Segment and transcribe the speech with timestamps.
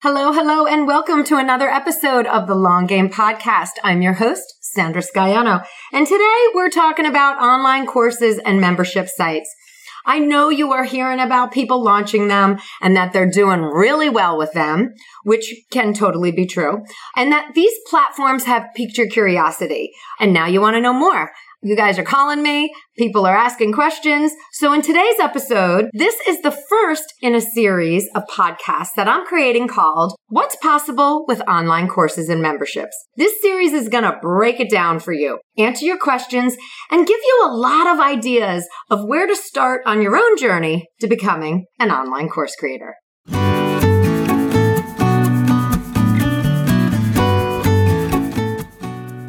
[0.00, 3.70] Hello, hello, and welcome to another episode of the Long Game Podcast.
[3.82, 9.52] I'm your host, Sandra Scaiano, and today we're talking about online courses and membership sites.
[10.06, 14.38] I know you are hearing about people launching them and that they're doing really well
[14.38, 16.84] with them, which can totally be true,
[17.16, 19.90] and that these platforms have piqued your curiosity.
[20.20, 21.32] And now you want to know more.
[21.60, 22.72] You guys are calling me.
[22.96, 24.30] People are asking questions.
[24.52, 29.26] So in today's episode, this is the first in a series of podcasts that I'm
[29.26, 32.96] creating called What's Possible with Online Courses and Memberships.
[33.16, 36.56] This series is going to break it down for you, answer your questions,
[36.92, 40.86] and give you a lot of ideas of where to start on your own journey
[41.00, 42.94] to becoming an online course creator.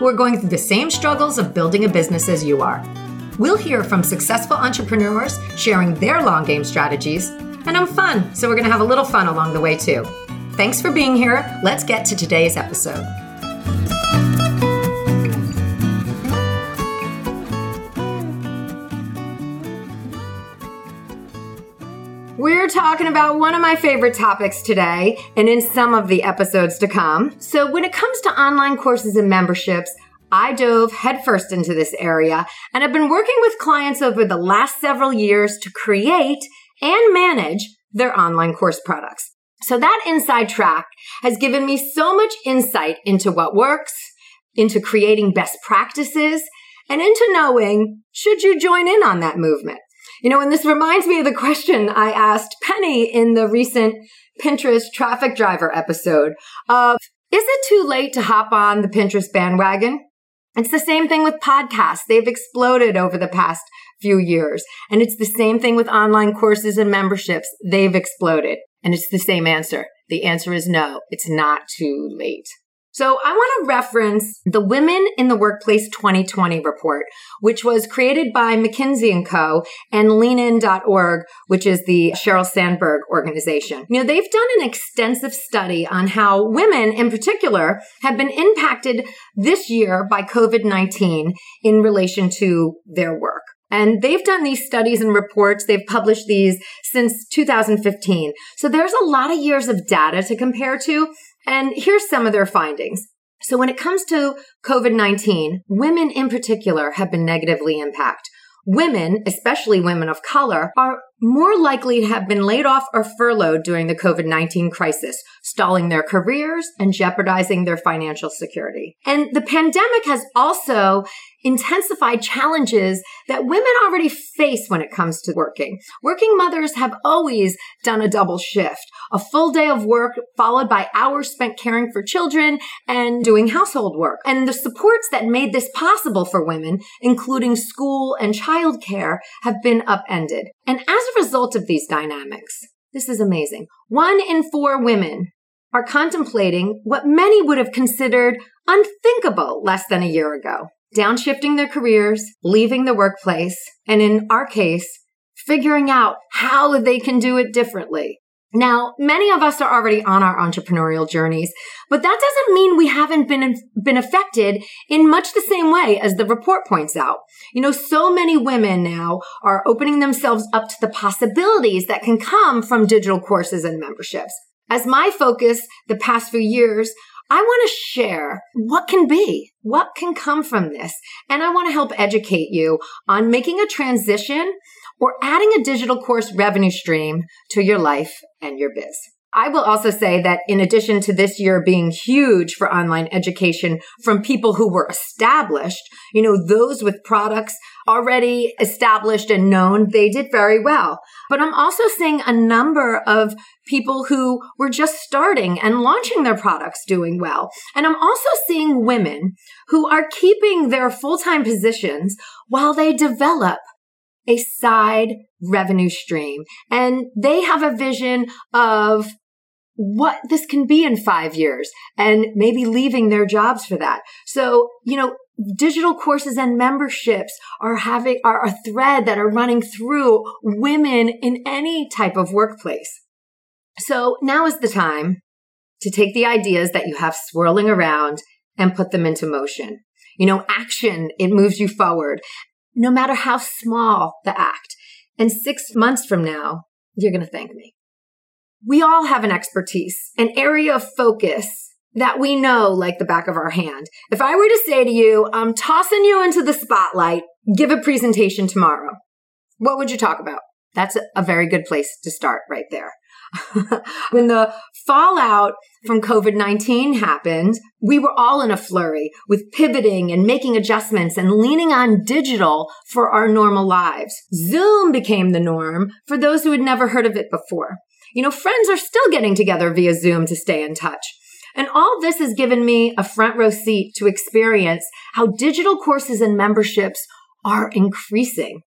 [0.00, 2.82] who are going through the same struggles of building a business as you are.
[3.38, 8.54] We'll hear from successful entrepreneurs sharing their long game strategies, and I'm fun, so we're
[8.54, 10.04] going to have a little fun along the way too.
[10.52, 11.60] Thanks for being here.
[11.62, 13.29] Let's get to today's episode.
[22.40, 26.78] We're talking about one of my favorite topics today and in some of the episodes
[26.78, 27.38] to come.
[27.38, 29.94] So, when it comes to online courses and memberships,
[30.32, 34.80] I dove headfirst into this area and I've been working with clients over the last
[34.80, 36.42] several years to create
[36.80, 39.36] and manage their online course products.
[39.60, 40.86] So that inside track
[41.20, 43.92] has given me so much insight into what works,
[44.54, 46.42] into creating best practices,
[46.88, 49.80] and into knowing should you join in on that movement.
[50.22, 53.94] You know, and this reminds me of the question I asked Penny in the recent
[54.42, 56.32] Pinterest traffic driver episode
[56.68, 56.96] of,
[57.30, 60.00] is it too late to hop on the Pinterest bandwagon?
[60.56, 62.00] It's the same thing with podcasts.
[62.08, 63.62] They've exploded over the past
[64.00, 64.64] few years.
[64.90, 67.48] And it's the same thing with online courses and memberships.
[67.64, 68.58] They've exploded.
[68.82, 69.86] And it's the same answer.
[70.08, 72.48] The answer is no, it's not too late.
[72.92, 77.06] So I want to reference the Women in the Workplace 2020 report,
[77.40, 79.64] which was created by McKinsey and Co.
[79.92, 83.86] and leanin.org, which is the Sheryl Sandberg organization.
[83.88, 89.06] You know, they've done an extensive study on how women in particular have been impacted
[89.36, 93.42] this year by COVID-19 in relation to their work.
[93.70, 95.64] And they've done these studies and reports.
[95.64, 98.32] They've published these since 2015.
[98.56, 101.14] So there's a lot of years of data to compare to.
[101.50, 103.08] And here's some of their findings.
[103.42, 108.30] So when it comes to COVID-19, women in particular have been negatively impacted.
[108.64, 113.62] Women, especially women of color, are more likely to have been laid off or furloughed
[113.62, 118.96] during the COVID-19 crisis, stalling their careers and jeopardizing their financial security.
[119.06, 121.04] And the pandemic has also
[121.42, 125.78] intensified challenges that women already face when it comes to working.
[126.02, 130.88] Working mothers have always done a double shift, a full day of work followed by
[130.94, 134.20] hours spent caring for children and doing household work.
[134.26, 139.82] And the supports that made this possible for women, including school and childcare, have been
[139.86, 140.48] upended.
[140.70, 142.60] And as a result of these dynamics,
[142.92, 143.66] this is amazing.
[143.88, 145.32] One in four women
[145.74, 148.38] are contemplating what many would have considered
[148.68, 153.58] unthinkable less than a year ago downshifting their careers, leaving the workplace,
[153.88, 154.88] and in our case,
[155.34, 158.20] figuring out how they can do it differently.
[158.52, 161.52] Now, many of us are already on our entrepreneurial journeys,
[161.88, 166.16] but that doesn't mean we haven't been, been affected in much the same way as
[166.16, 167.18] the report points out.
[167.54, 172.18] You know, so many women now are opening themselves up to the possibilities that can
[172.18, 174.34] come from digital courses and memberships.
[174.68, 176.92] As my focus the past few years,
[177.32, 180.92] I want to share what can be, what can come from this.
[181.28, 184.52] And I want to help educate you on making a transition
[185.00, 188.96] or adding a digital course revenue stream to your life and your biz.
[189.32, 193.78] I will also say that in addition to this year being huge for online education
[194.02, 195.82] from people who were established,
[196.12, 197.56] you know, those with products
[197.86, 200.98] already established and known, they did very well.
[201.28, 203.34] But I'm also seeing a number of
[203.66, 207.50] people who were just starting and launching their products doing well.
[207.76, 209.34] And I'm also seeing women
[209.68, 212.16] who are keeping their full-time positions
[212.48, 213.58] while they develop
[214.30, 216.44] a side revenue stream.
[216.70, 219.08] And they have a vision of
[219.76, 224.02] what this can be in five years and maybe leaving their jobs for that.
[224.26, 225.16] So, you know,
[225.56, 227.32] digital courses and memberships
[227.62, 232.90] are having, are a thread that are running through women in any type of workplace.
[233.78, 235.22] So now is the time
[235.80, 238.18] to take the ideas that you have swirling around
[238.58, 239.80] and put them into motion.
[240.18, 242.20] You know, action, it moves you forward,
[242.74, 244.76] no matter how small the act.
[245.18, 246.64] And six months from now,
[246.94, 247.74] you're going to thank me.
[248.66, 253.26] We all have an expertise, an area of focus that we know like the back
[253.26, 253.86] of our hand.
[254.10, 257.22] If I were to say to you, I'm tossing you into the spotlight,
[257.56, 258.92] give a presentation tomorrow,
[259.58, 260.40] what would you talk about?
[260.74, 262.92] That's a very good place to start right there.
[264.10, 264.52] when the
[264.86, 265.54] fallout
[265.86, 271.16] from COVID 19 happened, we were all in a flurry with pivoting and making adjustments
[271.16, 274.14] and leaning on digital for our normal lives.
[274.34, 277.78] Zoom became the norm for those who had never heard of it before.
[278.14, 281.06] You know, friends are still getting together via Zoom to stay in touch.
[281.54, 284.84] And all this has given me a front row seat to experience
[285.14, 287.04] how digital courses and memberships
[287.44, 288.62] are increasing.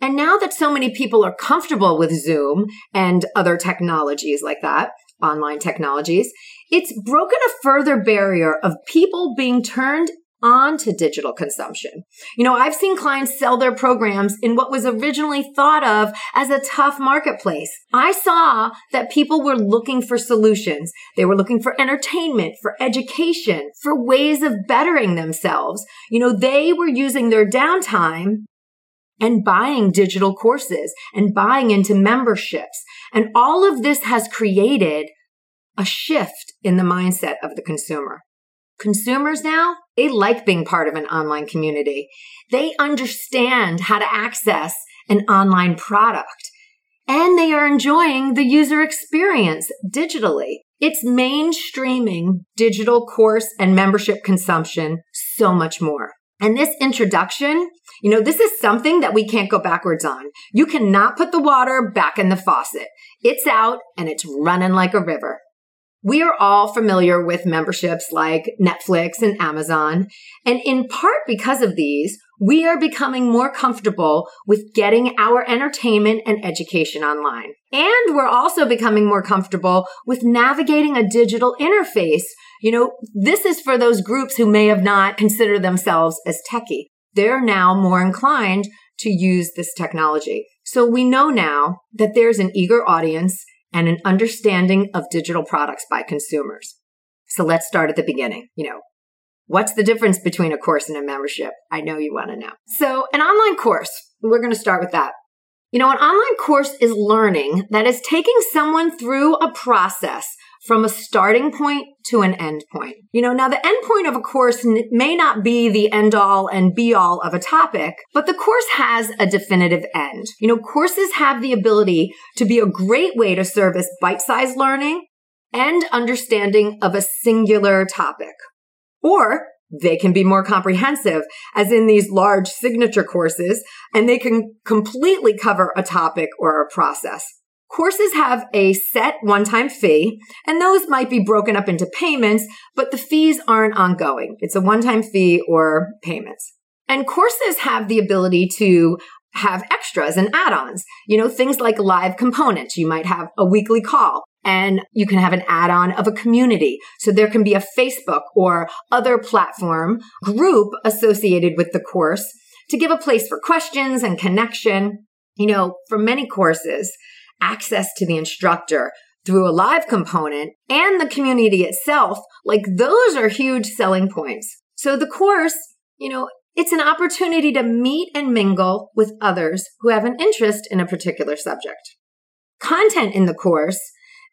[0.00, 4.90] And now that so many people are comfortable with Zoom and other technologies like that,
[5.22, 6.30] online technologies,
[6.70, 10.10] it's broken a further barrier of people being turned
[10.42, 11.90] on to digital consumption.
[12.36, 16.50] You know, I've seen clients sell their programs in what was originally thought of as
[16.50, 17.70] a tough marketplace.
[17.92, 20.92] I saw that people were looking for solutions.
[21.16, 25.84] They were looking for entertainment, for education, for ways of bettering themselves.
[26.10, 28.44] You know, they were using their downtime
[29.20, 32.82] and buying digital courses and buying into memberships.
[33.12, 35.08] And all of this has created
[35.78, 38.20] a shift in the mindset of the consumer.
[38.78, 42.08] Consumers now, they like being part of an online community.
[42.50, 44.74] They understand how to access
[45.08, 46.50] an online product
[47.08, 50.58] and they are enjoying the user experience digitally.
[50.80, 56.12] It's mainstreaming digital course and membership consumption so much more.
[56.40, 57.70] And this introduction,
[58.02, 60.30] you know, this is something that we can't go backwards on.
[60.52, 62.88] You cannot put the water back in the faucet.
[63.22, 65.40] It's out and it's running like a river.
[66.02, 70.06] We are all familiar with memberships like Netflix and Amazon.
[70.44, 76.22] And in part because of these, we are becoming more comfortable with getting our entertainment
[76.26, 77.54] and education online.
[77.72, 82.24] And we're also becoming more comfortable with navigating a digital interface.
[82.62, 86.86] You know, this is for those groups who may have not considered themselves as techie.
[87.16, 88.68] They're now more inclined
[89.00, 90.46] to use this technology.
[90.64, 95.84] So we know now that there's an eager audience and an understanding of digital products
[95.90, 96.76] by consumers.
[97.28, 98.48] So let's start at the beginning.
[98.54, 98.80] You know,
[99.48, 101.52] What's the difference between a course and a membership?
[101.70, 102.50] I know you want to know.
[102.66, 103.90] So an online course,
[104.20, 105.12] we're going to start with that.
[105.70, 110.26] You know, an online course is learning that is taking someone through a process
[110.66, 112.96] from a starting point to an end point.
[113.12, 116.48] You know, now the end point of a course may not be the end all
[116.48, 120.26] and be all of a topic, but the course has a definitive end.
[120.40, 125.06] You know, courses have the ability to be a great way to service bite-sized learning
[125.52, 128.34] and understanding of a singular topic.
[129.02, 129.46] Or
[129.82, 131.22] they can be more comprehensive,
[131.54, 133.64] as in these large signature courses,
[133.94, 137.24] and they can completely cover a topic or a process.
[137.70, 142.90] Courses have a set one-time fee, and those might be broken up into payments, but
[142.90, 144.36] the fees aren't ongoing.
[144.38, 146.54] It's a one-time fee or payments.
[146.88, 148.98] And courses have the ability to
[149.34, 150.84] have extras and add-ons.
[151.06, 152.76] You know, things like live components.
[152.76, 156.78] You might have a weekly call and you can have an add-on of a community.
[157.00, 162.24] So there can be a Facebook or other platform group associated with the course
[162.70, 165.06] to give a place for questions and connection.
[165.36, 166.90] You know, for many courses,
[167.40, 168.92] access to the instructor
[169.24, 174.62] through a live component and the community itself, like those are huge selling points.
[174.76, 175.56] So the course,
[175.98, 180.68] you know, it's an opportunity to meet and mingle with others who have an interest
[180.70, 181.96] in a particular subject.
[182.60, 183.78] Content in the course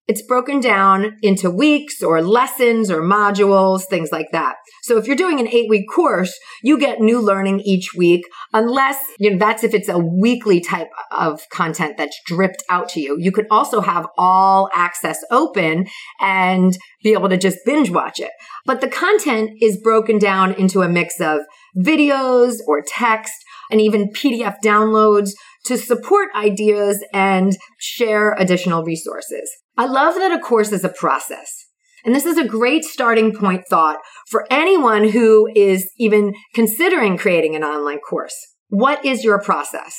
[0.07, 4.55] it's broken down into weeks or lessons or modules, things like that.
[4.83, 8.97] So if you're doing an eight week course, you get new learning each week, unless,
[9.17, 13.17] you know, that's if it's a weekly type of content that's dripped out to you.
[13.17, 15.87] You could also have all access open
[16.19, 18.31] and be able to just binge watch it.
[18.65, 21.39] But the content is broken down into a mix of
[21.77, 23.33] videos or text
[23.71, 25.31] and even PDF downloads
[25.65, 29.49] to support ideas and share additional resources.
[29.77, 31.47] I love that a course is a process.
[32.05, 37.55] And this is a great starting point thought for anyone who is even considering creating
[37.55, 38.35] an online course.
[38.67, 39.95] What is your process?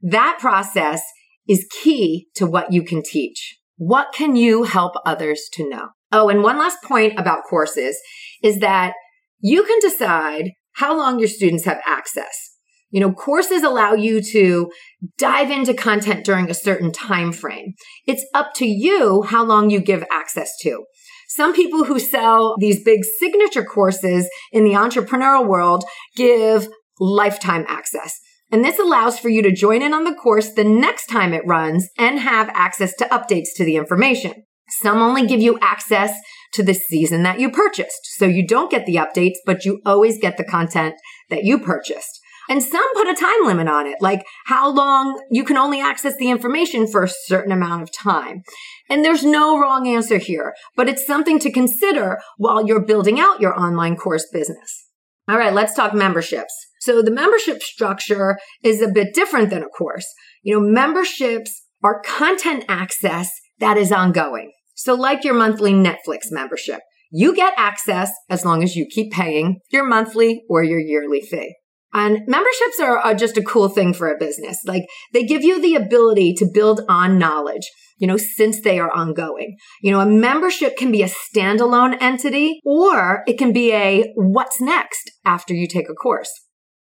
[0.00, 1.02] That process
[1.48, 3.58] is key to what you can teach.
[3.76, 5.88] What can you help others to know?
[6.10, 7.98] Oh, and one last point about courses
[8.42, 8.94] is that
[9.40, 12.51] you can decide how long your students have access.
[12.92, 14.70] You know, courses allow you to
[15.18, 17.72] dive into content during a certain time frame.
[18.06, 20.84] It's up to you how long you give access to.
[21.28, 25.84] Some people who sell these big signature courses in the entrepreneurial world
[26.14, 26.68] give
[27.00, 28.20] lifetime access.
[28.50, 31.46] And this allows for you to join in on the course the next time it
[31.46, 34.44] runs and have access to updates to the information.
[34.82, 36.12] Some only give you access
[36.52, 38.00] to the season that you purchased.
[38.18, 40.96] So you don't get the updates, but you always get the content
[41.30, 42.20] that you purchased.
[42.48, 46.14] And some put a time limit on it, like how long you can only access
[46.18, 48.42] the information for a certain amount of time.
[48.90, 53.40] And there's no wrong answer here, but it's something to consider while you're building out
[53.40, 54.88] your online course business.
[55.28, 56.52] All right, let's talk memberships.
[56.80, 60.06] So the membership structure is a bit different than a course.
[60.42, 63.30] You know, memberships are content access
[63.60, 64.50] that is ongoing.
[64.74, 66.80] So like your monthly Netflix membership,
[67.12, 71.54] you get access as long as you keep paying your monthly or your yearly fee.
[71.94, 74.58] And memberships are, are, just a cool thing for a business.
[74.66, 78.90] Like they give you the ability to build on knowledge, you know, since they are
[78.90, 79.56] ongoing.
[79.82, 84.60] You know, a membership can be a standalone entity or it can be a what's
[84.60, 86.30] next after you take a course.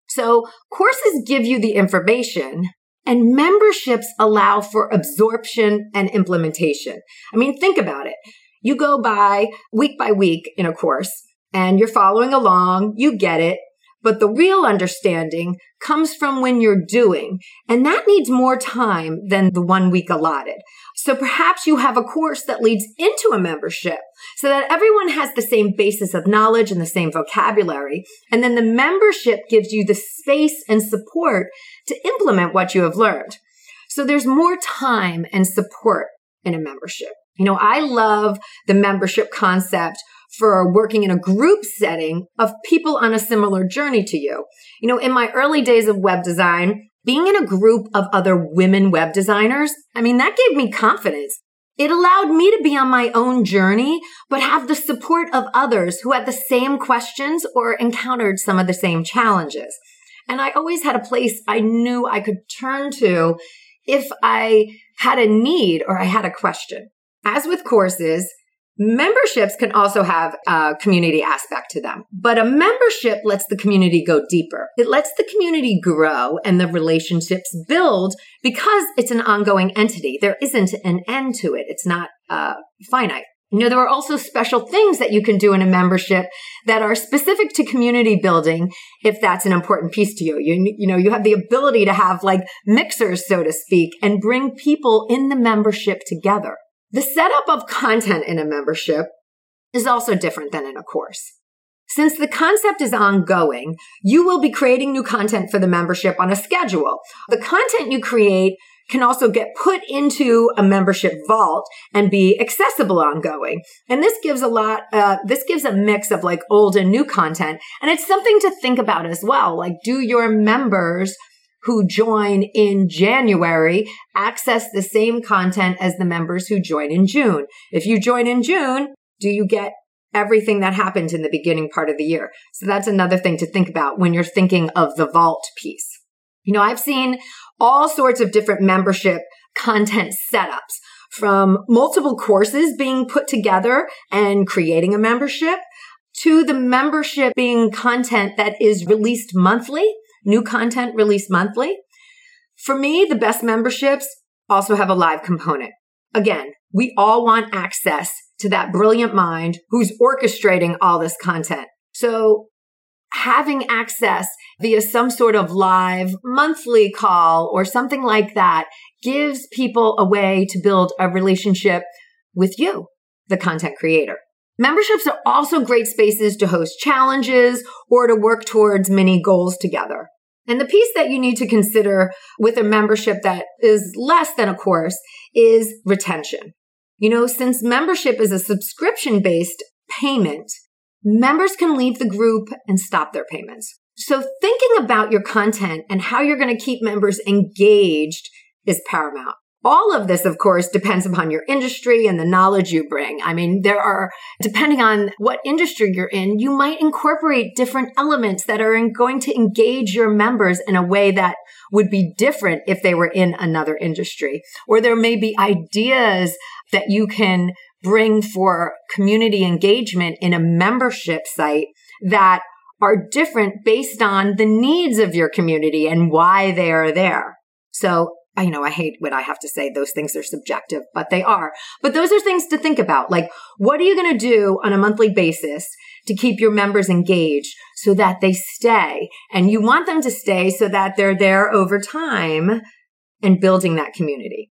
[0.07, 2.63] So courses give you the information
[3.05, 6.99] and memberships allow for absorption and implementation.
[7.33, 8.15] I mean, think about it.
[8.61, 11.11] You go by week by week in a course
[11.53, 13.59] and you're following along, you get it,
[14.05, 17.39] but the real understanding comes from when you're doing.
[17.67, 20.61] And that needs more time than the one week allotted.
[20.95, 23.97] So perhaps you have a course that leads into a membership
[24.37, 28.05] so that everyone has the same basis of knowledge and the same vocabulary.
[28.31, 31.47] And then the membership gives you the space and support
[31.87, 33.37] to implement what you have learned.
[33.89, 36.07] So there's more time and support
[36.43, 37.13] in a membership.
[37.37, 39.97] You know, I love the membership concept
[40.37, 44.45] for working in a group setting of people on a similar journey to you.
[44.81, 48.35] You know, in my early days of web design, being in a group of other
[48.35, 51.39] women web designers, I mean, that gave me confidence.
[51.77, 53.99] It allowed me to be on my own journey,
[54.29, 58.67] but have the support of others who had the same questions or encountered some of
[58.67, 59.77] the same challenges.
[60.27, 63.37] And I always had a place I knew I could turn to
[63.85, 64.67] if I
[64.99, 66.89] had a need or I had a question.
[67.25, 68.31] As with courses,
[68.77, 74.03] Memberships can also have a community aspect to them, but a membership lets the community
[74.05, 74.67] go deeper.
[74.77, 80.17] It lets the community grow and the relationships build because it's an ongoing entity.
[80.19, 81.67] There isn't an end to it.
[81.69, 82.55] It's not uh,
[82.91, 83.23] finite.
[83.51, 86.25] You know, there are also special things that you can do in a membership
[86.65, 90.37] that are specific to community building if that's an important piece to you.
[90.39, 94.19] You, you know, you have the ability to have like mixers, so to speak, and
[94.19, 96.57] bring people in the membership together.
[96.91, 99.07] The setup of content in a membership
[99.73, 101.33] is also different than in a course.
[101.87, 106.31] Since the concept is ongoing, you will be creating new content for the membership on
[106.31, 106.99] a schedule.
[107.29, 108.55] The content you create
[108.89, 113.61] can also get put into a membership vault and be accessible ongoing.
[113.89, 117.05] And this gives a lot, uh, this gives a mix of like old and new
[117.05, 117.59] content.
[117.81, 119.57] And it's something to think about as well.
[119.57, 121.15] Like, do your members
[121.65, 127.45] who join in January access the same content as the members who join in June.
[127.71, 129.73] If you join in June, do you get
[130.13, 132.31] everything that happened in the beginning part of the year?
[132.53, 135.87] So that's another thing to think about when you're thinking of the vault piece.
[136.43, 137.17] You know, I've seen
[137.59, 139.21] all sorts of different membership
[139.55, 140.79] content setups
[141.09, 145.59] from multiple courses being put together and creating a membership
[146.17, 149.91] to the membership being content that is released monthly
[150.25, 151.77] new content released monthly.
[152.57, 154.07] For me, the best memberships
[154.49, 155.71] also have a live component.
[156.13, 161.67] Again, we all want access to that brilliant mind who's orchestrating all this content.
[161.93, 162.47] So
[163.13, 164.27] having access
[164.59, 168.65] via some sort of live monthly call or something like that
[169.01, 171.83] gives people a way to build a relationship
[172.33, 172.87] with you,
[173.27, 174.17] the content creator.
[174.57, 180.07] Memberships are also great spaces to host challenges or to work towards mini goals together.
[180.47, 184.49] And the piece that you need to consider with a membership that is less than
[184.49, 184.97] a course
[185.33, 186.53] is retention.
[186.97, 189.63] You know, since membership is a subscription based
[189.99, 190.51] payment,
[191.03, 193.79] members can leave the group and stop their payments.
[193.97, 198.29] So thinking about your content and how you're going to keep members engaged
[198.65, 199.35] is paramount.
[199.67, 203.19] All of this, of course, depends upon your industry and the knowledge you bring.
[203.23, 208.45] I mean, there are, depending on what industry you're in, you might incorporate different elements
[208.45, 211.37] that are going to engage your members in a way that
[211.71, 214.43] would be different if they were in another industry.
[214.67, 216.37] Or there may be ideas
[216.71, 221.69] that you can bring for community engagement in a membership site
[222.07, 222.43] that
[222.79, 227.37] are different based on the needs of your community and why they are there.
[227.71, 229.69] So I know I hate what I have to say.
[229.69, 231.53] Those things are subjective, but they are.
[231.81, 233.09] But those are things to think about.
[233.09, 235.65] Like, what are you going to do on a monthly basis
[236.07, 239.09] to keep your members engaged so that they stay?
[239.31, 242.61] And you want them to stay so that they're there over time
[243.23, 244.51] and building that community.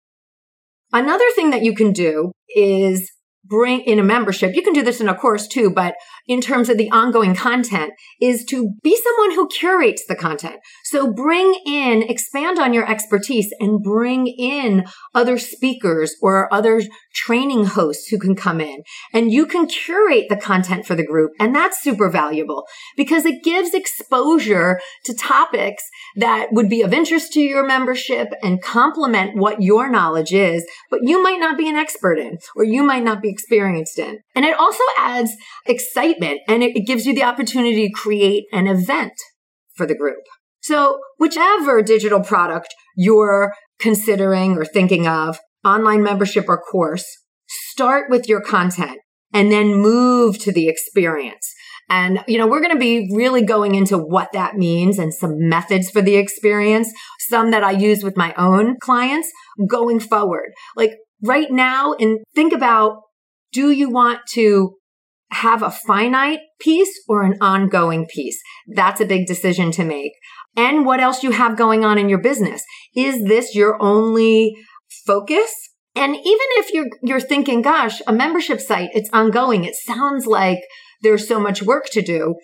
[0.93, 3.11] Another thing that you can do is
[3.45, 4.55] bring in a membership.
[4.55, 5.95] You can do this in a course too, but
[6.31, 10.61] in terms of the ongoing content is to be someone who curates the content.
[10.85, 16.83] So bring in, expand on your expertise and bring in other speakers or other
[17.13, 21.33] training hosts who can come in and you can curate the content for the group.
[21.41, 22.65] And that's super valuable
[22.97, 25.83] because it gives exposure to topics
[26.15, 31.01] that would be of interest to your membership and complement what your knowledge is, but
[31.03, 34.21] you might not be an expert in or you might not be experienced in.
[34.37, 35.33] And it also adds
[35.67, 39.13] excitement and it gives you the opportunity to create an event
[39.75, 40.23] for the group.
[40.63, 47.07] So whichever digital product you're considering or thinking of, online membership or course,
[47.49, 48.99] start with your content
[49.33, 51.55] and then move to the experience.
[51.89, 55.49] And, you know, we're going to be really going into what that means and some
[55.49, 56.93] methods for the experience,
[57.29, 59.29] some that I use with my own clients
[59.67, 60.53] going forward.
[60.77, 63.01] Like right now and think about,
[63.53, 64.77] do you want to
[65.33, 68.41] have a finite piece or an ongoing piece?
[68.67, 70.13] That's a big decision to make.
[70.57, 72.63] And what else you have going on in your business.
[72.95, 74.57] Is this your only
[75.07, 75.53] focus?
[75.95, 79.65] And even if you're, you're thinking, gosh, a membership site, it's ongoing.
[79.65, 80.61] It sounds like
[81.03, 82.35] there's so much work to do.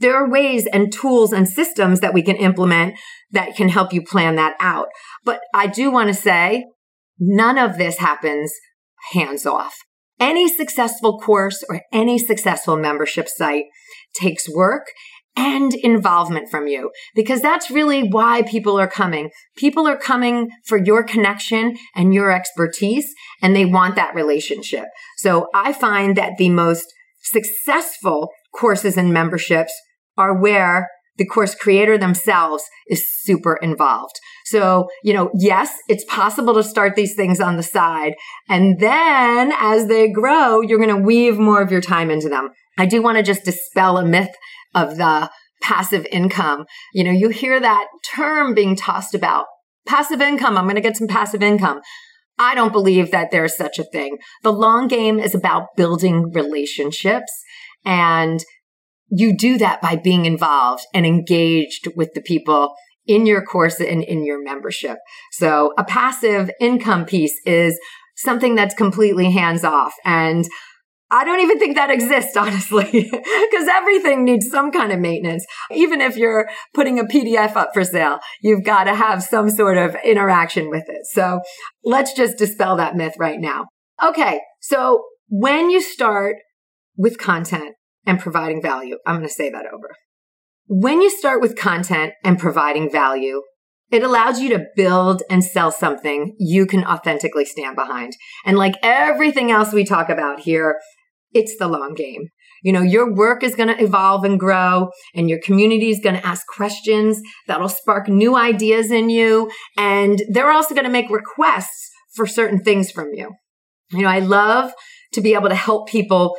[0.00, 2.94] There are ways and tools and systems that we can implement
[3.30, 4.88] that can help you plan that out.
[5.24, 6.66] But I do want to say
[7.18, 8.52] none of this happens
[9.12, 9.74] hands off.
[10.20, 13.64] Any successful course or any successful membership site
[14.14, 14.86] takes work
[15.36, 19.30] and involvement from you because that's really why people are coming.
[19.56, 24.86] People are coming for your connection and your expertise and they want that relationship.
[25.16, 29.72] So I find that the most successful courses and memberships
[30.18, 34.18] are where the course creator themselves is super involved.
[34.50, 38.14] So, you know, yes, it's possible to start these things on the side.
[38.48, 42.50] And then as they grow, you're going to weave more of your time into them.
[42.76, 44.34] I do want to just dispel a myth
[44.74, 45.30] of the
[45.62, 46.64] passive income.
[46.92, 49.46] You know, you hear that term being tossed about
[49.86, 50.58] passive income.
[50.58, 51.80] I'm going to get some passive income.
[52.38, 54.18] I don't believe that there's such a thing.
[54.42, 57.30] The long game is about building relationships
[57.84, 58.40] and
[59.10, 62.74] you do that by being involved and engaged with the people
[63.10, 64.98] in your course and in your membership.
[65.32, 67.76] So a passive income piece is
[68.16, 69.92] something that's completely hands off.
[70.04, 70.44] And
[71.10, 75.44] I don't even think that exists, honestly, because everything needs some kind of maintenance.
[75.72, 79.76] Even if you're putting a PDF up for sale, you've got to have some sort
[79.76, 81.04] of interaction with it.
[81.12, 81.40] So
[81.84, 83.66] let's just dispel that myth right now.
[84.00, 84.40] Okay.
[84.60, 86.36] So when you start
[86.96, 87.74] with content
[88.06, 89.96] and providing value, I'm going to say that over.
[90.72, 93.42] When you start with content and providing value,
[93.90, 98.12] it allows you to build and sell something you can authentically stand behind.
[98.46, 100.76] And like everything else we talk about here,
[101.32, 102.28] it's the long game.
[102.62, 106.14] You know, your work is going to evolve and grow and your community is going
[106.14, 109.50] to ask questions that'll spark new ideas in you.
[109.76, 113.32] And they're also going to make requests for certain things from you.
[113.90, 114.70] You know, I love
[115.14, 116.36] to be able to help people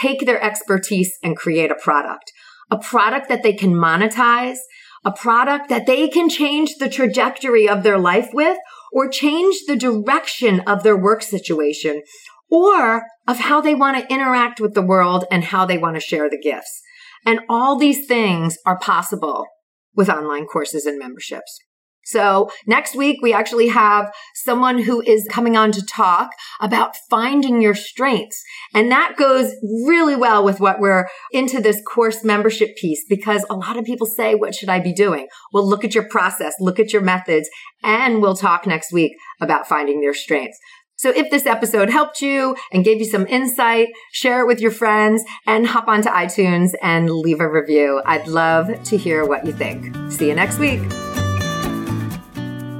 [0.00, 2.30] take their expertise and create a product,
[2.70, 4.58] a product that they can monetize,
[5.04, 8.58] a product that they can change the trajectory of their life with
[8.92, 12.02] or change the direction of their work situation
[12.50, 16.00] or of how they want to interact with the world and how they want to
[16.00, 16.80] share the gifts.
[17.26, 19.46] And all these things are possible
[19.94, 21.58] with online courses and memberships.
[22.04, 27.60] So next week, we actually have someone who is coming on to talk about finding
[27.60, 28.42] your strengths.
[28.74, 29.52] And that goes
[29.86, 34.06] really well with what we're into this course membership piece because a lot of people
[34.06, 35.28] say, what should I be doing?
[35.52, 37.48] Well, look at your process, look at your methods,
[37.82, 40.58] and we'll talk next week about finding your strengths.
[40.96, 44.70] So if this episode helped you and gave you some insight, share it with your
[44.70, 48.00] friends and hop onto iTunes and leave a review.
[48.06, 49.94] I'd love to hear what you think.
[50.10, 50.80] See you next week.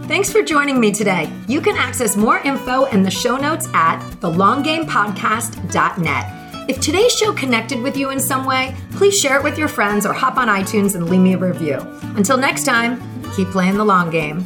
[0.07, 1.33] Thanks for joining me today.
[1.49, 6.69] You can access more info in the show notes at thelonggamepodcast.net.
[6.69, 10.05] If today's show connected with you in some way, please share it with your friends
[10.05, 11.79] or hop on iTunes and leave me a review.
[12.17, 13.01] Until next time,
[13.35, 14.45] keep playing the long game.